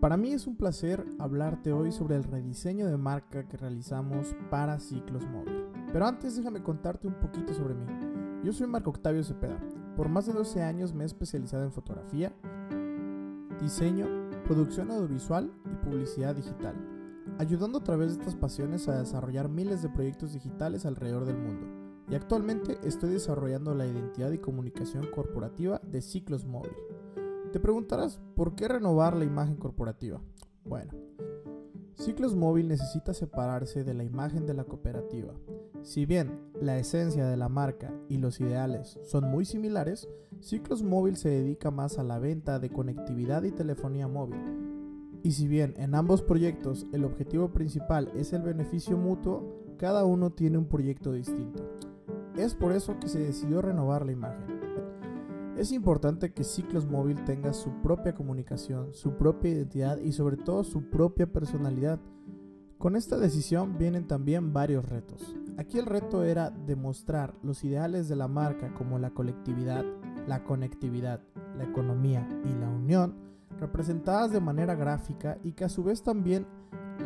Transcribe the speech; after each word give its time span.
Para 0.00 0.16
mí 0.16 0.32
es 0.32 0.46
un 0.46 0.56
placer 0.56 1.04
hablarte 1.18 1.74
hoy 1.74 1.92
sobre 1.92 2.16
el 2.16 2.24
rediseño 2.24 2.86
de 2.86 2.96
marca 2.96 3.46
que 3.46 3.58
realizamos 3.58 4.34
para 4.48 4.80
Ciclos 4.80 5.26
Móvil. 5.26 5.66
Pero 5.92 6.06
antes 6.06 6.34
déjame 6.36 6.62
contarte 6.62 7.06
un 7.06 7.20
poquito 7.20 7.52
sobre 7.52 7.74
mí. 7.74 7.84
Yo 8.42 8.50
soy 8.54 8.66
Marco 8.66 8.88
Octavio 8.88 9.22
Cepeda. 9.22 9.60
Por 9.98 10.08
más 10.08 10.24
de 10.24 10.32
12 10.32 10.62
años 10.62 10.94
me 10.94 11.02
he 11.02 11.06
especializado 11.06 11.64
en 11.64 11.72
fotografía, 11.72 12.32
diseño, 13.60 14.06
producción 14.44 14.90
audiovisual 14.90 15.52
y 15.70 15.84
publicidad 15.84 16.34
digital, 16.34 16.76
ayudando 17.38 17.80
a 17.80 17.84
través 17.84 18.14
de 18.14 18.20
estas 18.20 18.36
pasiones 18.36 18.88
a 18.88 19.00
desarrollar 19.00 19.50
miles 19.50 19.82
de 19.82 19.90
proyectos 19.90 20.32
digitales 20.32 20.86
alrededor 20.86 21.26
del 21.26 21.36
mundo. 21.36 21.66
Y 22.08 22.14
actualmente 22.14 22.78
estoy 22.84 23.10
desarrollando 23.10 23.74
la 23.74 23.86
identidad 23.86 24.32
y 24.32 24.38
comunicación 24.38 25.08
corporativa 25.10 25.78
de 25.84 26.00
Ciclos 26.00 26.46
Móvil. 26.46 26.72
Te 27.52 27.58
preguntarás, 27.58 28.20
¿por 28.36 28.54
qué 28.54 28.68
renovar 28.68 29.16
la 29.16 29.24
imagen 29.24 29.56
corporativa? 29.56 30.20
Bueno, 30.64 30.92
Ciclos 31.94 32.36
Móvil 32.36 32.68
necesita 32.68 33.12
separarse 33.12 33.82
de 33.82 33.92
la 33.92 34.04
imagen 34.04 34.46
de 34.46 34.54
la 34.54 34.62
cooperativa. 34.62 35.34
Si 35.82 36.06
bien 36.06 36.38
la 36.60 36.78
esencia 36.78 37.26
de 37.26 37.36
la 37.36 37.48
marca 37.48 37.92
y 38.08 38.18
los 38.18 38.40
ideales 38.40 39.00
son 39.02 39.24
muy 39.28 39.44
similares, 39.44 40.08
Ciclos 40.38 40.84
Móvil 40.84 41.16
se 41.16 41.28
dedica 41.28 41.72
más 41.72 41.98
a 41.98 42.04
la 42.04 42.20
venta 42.20 42.60
de 42.60 42.70
conectividad 42.70 43.42
y 43.42 43.50
telefonía 43.50 44.06
móvil. 44.06 44.40
Y 45.24 45.32
si 45.32 45.48
bien 45.48 45.74
en 45.76 45.96
ambos 45.96 46.22
proyectos 46.22 46.86
el 46.92 47.04
objetivo 47.04 47.52
principal 47.52 48.12
es 48.14 48.32
el 48.32 48.42
beneficio 48.42 48.96
mutuo, 48.96 49.42
cada 49.76 50.04
uno 50.04 50.30
tiene 50.30 50.56
un 50.56 50.66
proyecto 50.66 51.12
distinto. 51.12 51.68
Es 52.36 52.54
por 52.54 52.70
eso 52.70 53.00
que 53.00 53.08
se 53.08 53.18
decidió 53.18 53.60
renovar 53.60 54.06
la 54.06 54.12
imagen. 54.12 54.59
Es 55.60 55.72
importante 55.72 56.32
que 56.32 56.42
Ciclos 56.42 56.86
Móvil 56.86 57.22
tenga 57.26 57.52
su 57.52 57.82
propia 57.82 58.14
comunicación, 58.14 58.94
su 58.94 59.18
propia 59.18 59.50
identidad 59.50 59.98
y 59.98 60.12
sobre 60.12 60.38
todo 60.38 60.64
su 60.64 60.88
propia 60.88 61.30
personalidad. 61.30 62.00
Con 62.78 62.96
esta 62.96 63.18
decisión 63.18 63.76
vienen 63.76 64.06
también 64.06 64.54
varios 64.54 64.88
retos. 64.88 65.36
Aquí 65.58 65.78
el 65.78 65.84
reto 65.84 66.24
era 66.24 66.48
demostrar 66.48 67.34
los 67.42 67.62
ideales 67.62 68.08
de 68.08 68.16
la 68.16 68.26
marca 68.26 68.72
como 68.72 68.98
la 68.98 69.10
colectividad, 69.10 69.84
la 70.26 70.44
conectividad, 70.44 71.20
la 71.58 71.64
economía 71.64 72.26
y 72.42 72.58
la 72.58 72.70
unión, 72.70 73.16
representadas 73.58 74.32
de 74.32 74.40
manera 74.40 74.74
gráfica 74.74 75.36
y 75.44 75.52
que 75.52 75.64
a 75.64 75.68
su 75.68 75.84
vez 75.84 76.02
también 76.02 76.46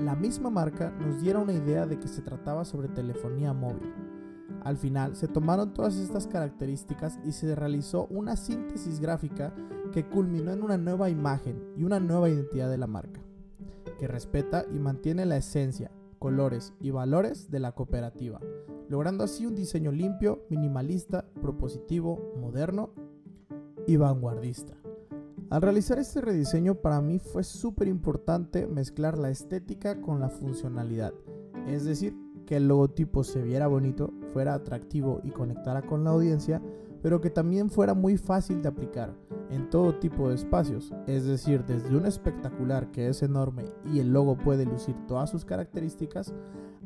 la 0.01 0.15
misma 0.15 0.49
marca 0.49 0.93
nos 0.93 1.21
diera 1.21 1.41
una 1.41 1.55
idea 1.55 1.87
de 1.87 1.99
que 1.99 2.07
se 2.07 2.23
trataba 2.23 2.65
sobre 2.65 2.87
telefonía 2.87 3.53
móvil. 3.53 3.93
Al 4.65 4.79
final 4.79 5.15
se 5.15 5.29
tomaron 5.29 5.75
todas 5.75 5.97
estas 5.97 6.27
características 6.27 7.19
y 7.25 7.33
se 7.33 7.55
realizó 7.55 8.07
una 8.07 8.35
síntesis 8.35 8.99
gráfica 8.99 9.55
que 9.93 10.07
culminó 10.07 10.53
en 10.53 10.63
una 10.63 10.79
nueva 10.79 11.11
imagen 11.11 11.63
y 11.77 11.85
una 11.85 12.01
nueva 12.01 12.31
identidad 12.31 12.71
de 12.71 12.79
la 12.79 12.87
marca, 12.87 13.21
que 13.99 14.09
respeta 14.09 14.65
y 14.73 14.79
mantiene 14.79 15.27
la 15.27 15.37
esencia, 15.37 15.91
colores 16.19 16.73
y 16.81 16.91
valores 16.91 17.51
de 17.51 17.61
la 17.61 17.73
cooperativa, 17.73 18.41
logrando 18.89 19.23
así 19.25 19.45
un 19.45 19.55
diseño 19.55 19.93
limpio, 19.93 20.47
minimalista, 20.49 21.27
propositivo, 21.43 22.33
moderno 22.41 22.91
y 23.87 23.97
vanguardista. 23.97 24.75
Al 25.51 25.61
realizar 25.61 25.99
este 25.99 26.23
rediseño 26.23 26.77
para 26.77 27.03
mí 27.03 27.19
fue 27.19 27.45
súper 27.45 27.87
importante 27.87 28.67
mezclar 28.67 29.19
la 29.19 29.29
estética 29.29 30.01
con 30.01 30.21
la 30.21 30.31
funcionalidad, 30.31 31.13
es 31.67 31.85
decir, 31.85 32.17
que 32.45 32.57
el 32.57 32.69
logotipo 32.69 33.25
se 33.25 33.43
viera 33.43 33.67
bonito, 33.67 34.13
fuera 34.33 34.55
atractivo 34.55 35.21
y 35.25 35.31
conectara 35.31 35.83
con 35.83 36.05
la 36.05 36.11
audiencia, 36.11 36.61
pero 37.03 37.21
que 37.21 37.31
también 37.31 37.71
fuera 37.71 37.95
muy 37.95 38.17
fácil 38.17 38.63
de 38.63 38.69
aplicar 38.69 39.15
en 39.51 39.69
todo 39.71 39.99
tipo 39.99 40.29
de 40.29 40.37
espacios, 40.37 40.93
es 41.07 41.27
decir, 41.27 41.65
desde 41.65 41.97
un 41.97 42.07
espectacular 42.07 42.91
que 42.91 43.09
es 43.09 43.23
enorme 43.23 43.65
y 43.93 43.99
el 43.99 44.13
logo 44.13 44.37
puede 44.37 44.65
lucir 44.65 44.97
todas 45.07 45.31
sus 45.31 45.45
características, 45.45 46.33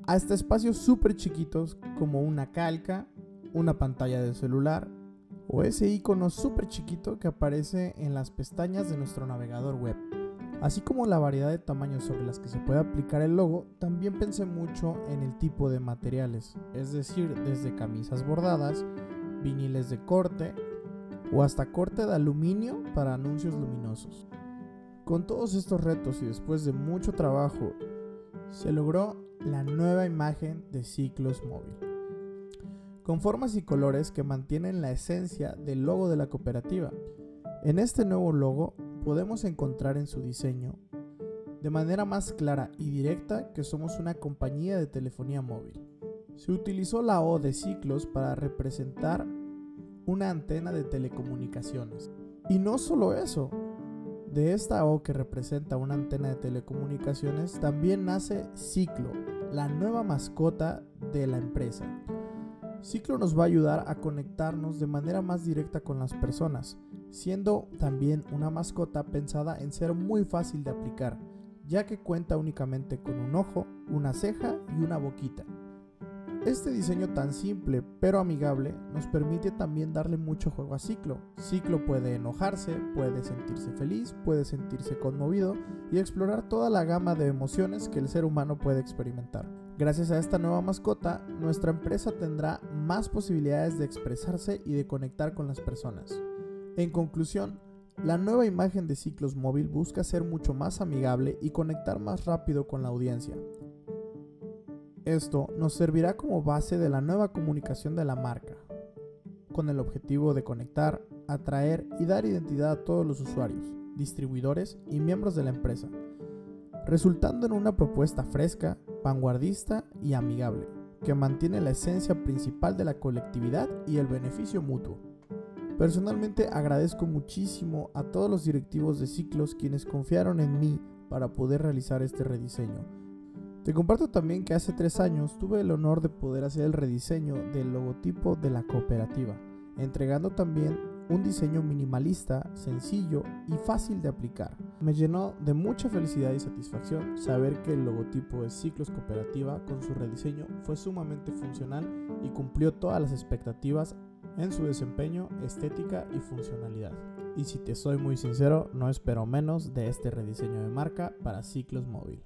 hasta 0.06 0.34
espacios 0.34 0.76
súper 0.76 1.14
chiquitos 1.14 1.76
como 1.98 2.20
una 2.22 2.50
calca, 2.50 3.06
una 3.54 3.78
pantalla 3.78 4.20
de 4.20 4.34
celular 4.34 4.88
o 5.48 5.62
ese 5.62 5.88
icono 5.88 6.30
súper 6.30 6.68
chiquito 6.68 7.18
que 7.18 7.28
aparece 7.28 7.94
en 7.96 8.14
las 8.14 8.30
pestañas 8.30 8.90
de 8.90 8.96
nuestro 8.96 9.26
navegador 9.26 9.76
web. 9.76 9.96
Así 10.60 10.80
como 10.80 11.06
la 11.06 11.20
variedad 11.20 11.50
de 11.50 11.58
tamaños 11.58 12.04
sobre 12.04 12.26
las 12.26 12.40
que 12.40 12.48
se 12.48 12.58
puede 12.58 12.80
aplicar 12.80 13.22
el 13.22 13.36
logo, 13.36 13.68
también 13.78 14.18
pensé 14.18 14.44
mucho 14.44 14.96
en 15.08 15.22
el 15.22 15.38
tipo 15.38 15.70
de 15.70 15.78
materiales, 15.78 16.56
es 16.74 16.92
decir, 16.92 17.32
desde 17.44 17.76
camisas 17.76 18.26
bordadas, 18.26 18.84
viniles 19.42 19.88
de 19.88 20.04
corte 20.04 20.54
o 21.32 21.44
hasta 21.44 21.70
corte 21.70 22.06
de 22.06 22.14
aluminio 22.14 22.82
para 22.92 23.14
anuncios 23.14 23.54
luminosos. 23.54 24.26
Con 25.04 25.28
todos 25.28 25.54
estos 25.54 25.82
retos 25.82 26.22
y 26.22 26.26
después 26.26 26.64
de 26.64 26.72
mucho 26.72 27.12
trabajo, 27.12 27.72
se 28.50 28.72
logró 28.72 29.16
la 29.40 29.62
nueva 29.62 30.06
imagen 30.06 30.64
de 30.72 30.82
Ciclos 30.82 31.44
Móvil. 31.44 31.76
Con 33.04 33.20
formas 33.20 33.54
y 33.54 33.62
colores 33.62 34.10
que 34.10 34.24
mantienen 34.24 34.82
la 34.82 34.90
esencia 34.90 35.52
del 35.52 35.84
logo 35.84 36.08
de 36.08 36.16
la 36.16 36.26
cooperativa. 36.26 36.90
En 37.62 37.78
este 37.78 38.04
nuevo 38.04 38.32
logo 38.32 38.74
podemos 39.08 39.44
encontrar 39.44 39.96
en 39.96 40.06
su 40.06 40.20
diseño 40.20 40.74
de 41.62 41.70
manera 41.70 42.04
más 42.04 42.34
clara 42.34 42.70
y 42.76 42.90
directa 42.90 43.54
que 43.54 43.64
somos 43.64 43.98
una 43.98 44.12
compañía 44.12 44.76
de 44.76 44.86
telefonía 44.86 45.40
móvil. 45.40 45.80
Se 46.36 46.52
utilizó 46.52 47.00
la 47.00 47.22
O 47.22 47.38
de 47.38 47.54
ciclos 47.54 48.04
para 48.04 48.34
representar 48.34 49.26
una 50.04 50.28
antena 50.28 50.72
de 50.72 50.84
telecomunicaciones. 50.84 52.10
Y 52.50 52.58
no 52.58 52.76
solo 52.76 53.14
eso, 53.14 53.50
de 54.30 54.52
esta 54.52 54.84
O 54.84 55.02
que 55.02 55.14
representa 55.14 55.78
una 55.78 55.94
antena 55.94 56.28
de 56.28 56.36
telecomunicaciones 56.36 57.58
también 57.60 58.04
nace 58.04 58.44
Ciclo, 58.52 59.10
la 59.50 59.68
nueva 59.68 60.02
mascota 60.02 60.82
de 61.14 61.26
la 61.26 61.38
empresa. 61.38 61.86
Ciclo 62.82 63.18
nos 63.18 63.36
va 63.36 63.42
a 63.42 63.46
ayudar 63.46 63.84
a 63.88 63.96
conectarnos 63.96 64.78
de 64.78 64.86
manera 64.86 65.20
más 65.20 65.44
directa 65.44 65.80
con 65.80 65.98
las 65.98 66.14
personas, 66.14 66.78
siendo 67.10 67.68
también 67.78 68.24
una 68.32 68.50
mascota 68.50 69.02
pensada 69.04 69.58
en 69.58 69.72
ser 69.72 69.94
muy 69.94 70.24
fácil 70.24 70.62
de 70.62 70.70
aplicar, 70.70 71.18
ya 71.66 71.86
que 71.86 71.98
cuenta 71.98 72.36
únicamente 72.36 72.98
con 72.98 73.18
un 73.18 73.34
ojo, 73.34 73.66
una 73.90 74.12
ceja 74.12 74.56
y 74.78 74.84
una 74.84 74.96
boquita. 74.96 75.44
Este 76.46 76.70
diseño 76.70 77.08
tan 77.14 77.32
simple 77.32 77.82
pero 78.00 78.20
amigable 78.20 78.72
nos 78.94 79.08
permite 79.08 79.50
también 79.50 79.92
darle 79.92 80.16
mucho 80.16 80.50
juego 80.50 80.74
a 80.74 80.78
Ciclo. 80.78 81.18
Ciclo 81.36 81.84
puede 81.84 82.14
enojarse, 82.14 82.74
puede 82.94 83.24
sentirse 83.24 83.72
feliz, 83.72 84.14
puede 84.24 84.44
sentirse 84.44 84.98
conmovido 84.98 85.56
y 85.90 85.98
explorar 85.98 86.48
toda 86.48 86.70
la 86.70 86.84
gama 86.84 87.16
de 87.16 87.26
emociones 87.26 87.88
que 87.88 87.98
el 87.98 88.08
ser 88.08 88.24
humano 88.24 88.56
puede 88.56 88.80
experimentar. 88.80 89.67
Gracias 89.78 90.10
a 90.10 90.18
esta 90.18 90.38
nueva 90.38 90.60
mascota, 90.60 91.24
nuestra 91.40 91.70
empresa 91.70 92.10
tendrá 92.10 92.60
más 92.74 93.08
posibilidades 93.08 93.78
de 93.78 93.84
expresarse 93.84 94.60
y 94.64 94.72
de 94.72 94.88
conectar 94.88 95.34
con 95.34 95.46
las 95.46 95.60
personas. 95.60 96.20
En 96.76 96.90
conclusión, 96.90 97.60
la 98.02 98.18
nueva 98.18 98.44
imagen 98.44 98.88
de 98.88 98.96
Ciclos 98.96 99.36
Móvil 99.36 99.68
busca 99.68 100.02
ser 100.02 100.24
mucho 100.24 100.52
más 100.52 100.80
amigable 100.80 101.38
y 101.40 101.50
conectar 101.50 102.00
más 102.00 102.24
rápido 102.24 102.66
con 102.66 102.82
la 102.82 102.88
audiencia. 102.88 103.36
Esto 105.04 105.46
nos 105.56 105.74
servirá 105.74 106.16
como 106.16 106.42
base 106.42 106.76
de 106.76 106.88
la 106.88 107.00
nueva 107.00 107.32
comunicación 107.32 107.94
de 107.94 108.04
la 108.04 108.16
marca, 108.16 108.56
con 109.52 109.68
el 109.68 109.78
objetivo 109.78 110.34
de 110.34 110.42
conectar, 110.42 111.06
atraer 111.28 111.86
y 112.00 112.04
dar 112.04 112.26
identidad 112.26 112.72
a 112.72 112.84
todos 112.84 113.06
los 113.06 113.20
usuarios, 113.20 113.72
distribuidores 113.94 114.76
y 114.90 114.98
miembros 114.98 115.36
de 115.36 115.44
la 115.44 115.50
empresa, 115.50 115.88
resultando 116.84 117.46
en 117.46 117.52
una 117.52 117.76
propuesta 117.76 118.24
fresca, 118.24 118.76
vanguardista 119.08 119.84
y 120.02 120.12
amigable, 120.12 120.68
que 121.02 121.14
mantiene 121.14 121.62
la 121.62 121.70
esencia 121.70 122.22
principal 122.24 122.76
de 122.76 122.84
la 122.84 122.94
colectividad 122.94 123.66
y 123.86 123.96
el 123.96 124.06
beneficio 124.06 124.60
mutuo. 124.60 124.98
Personalmente 125.78 126.48
agradezco 126.52 127.06
muchísimo 127.06 127.90
a 127.94 128.02
todos 128.02 128.28
los 128.28 128.44
directivos 128.44 129.00
de 129.00 129.06
ciclos 129.06 129.54
quienes 129.54 129.86
confiaron 129.86 130.40
en 130.40 130.58
mí 130.60 130.78
para 131.08 131.32
poder 131.32 131.62
realizar 131.62 132.02
este 132.02 132.22
rediseño. 132.22 132.84
Te 133.64 133.72
comparto 133.72 134.08
también 134.08 134.44
que 134.44 134.52
hace 134.52 134.74
tres 134.74 135.00
años 135.00 135.38
tuve 135.38 135.60
el 135.62 135.70
honor 135.70 136.02
de 136.02 136.10
poder 136.10 136.44
hacer 136.44 136.64
el 136.64 136.74
rediseño 136.74 137.34
del 137.52 137.72
logotipo 137.72 138.36
de 138.36 138.50
la 138.50 138.62
cooperativa, 138.64 139.40
entregando 139.78 140.30
también 140.30 140.78
un 141.08 141.22
diseño 141.22 141.62
minimalista, 141.62 142.50
sencillo 142.54 143.22
y 143.46 143.54
fácil 143.54 144.02
de 144.02 144.08
aplicar. 144.08 144.54
Me 144.80 144.94
llenó 144.94 145.34
de 145.40 145.54
mucha 145.54 145.88
felicidad 145.88 146.32
y 146.32 146.38
satisfacción 146.38 147.18
saber 147.18 147.62
que 147.62 147.72
el 147.72 147.84
logotipo 147.84 148.42
de 148.42 148.50
Ciclos 148.50 148.90
Cooperativa 148.90 149.64
con 149.64 149.82
su 149.82 149.92
rediseño 149.92 150.46
fue 150.62 150.76
sumamente 150.76 151.32
funcional 151.32 151.84
y 152.22 152.28
cumplió 152.28 152.72
todas 152.72 153.00
las 153.00 153.12
expectativas 153.12 153.96
en 154.36 154.52
su 154.52 154.64
desempeño, 154.64 155.28
estética 155.44 156.06
y 156.14 156.20
funcionalidad. 156.20 156.92
Y 157.36 157.44
si 157.44 157.58
te 157.58 157.74
soy 157.74 157.98
muy 157.98 158.16
sincero, 158.16 158.70
no 158.72 158.88
espero 158.88 159.26
menos 159.26 159.74
de 159.74 159.88
este 159.88 160.10
rediseño 160.10 160.62
de 160.62 160.68
marca 160.68 161.12
para 161.24 161.42
Ciclos 161.42 161.86
Móvil. 161.86 162.22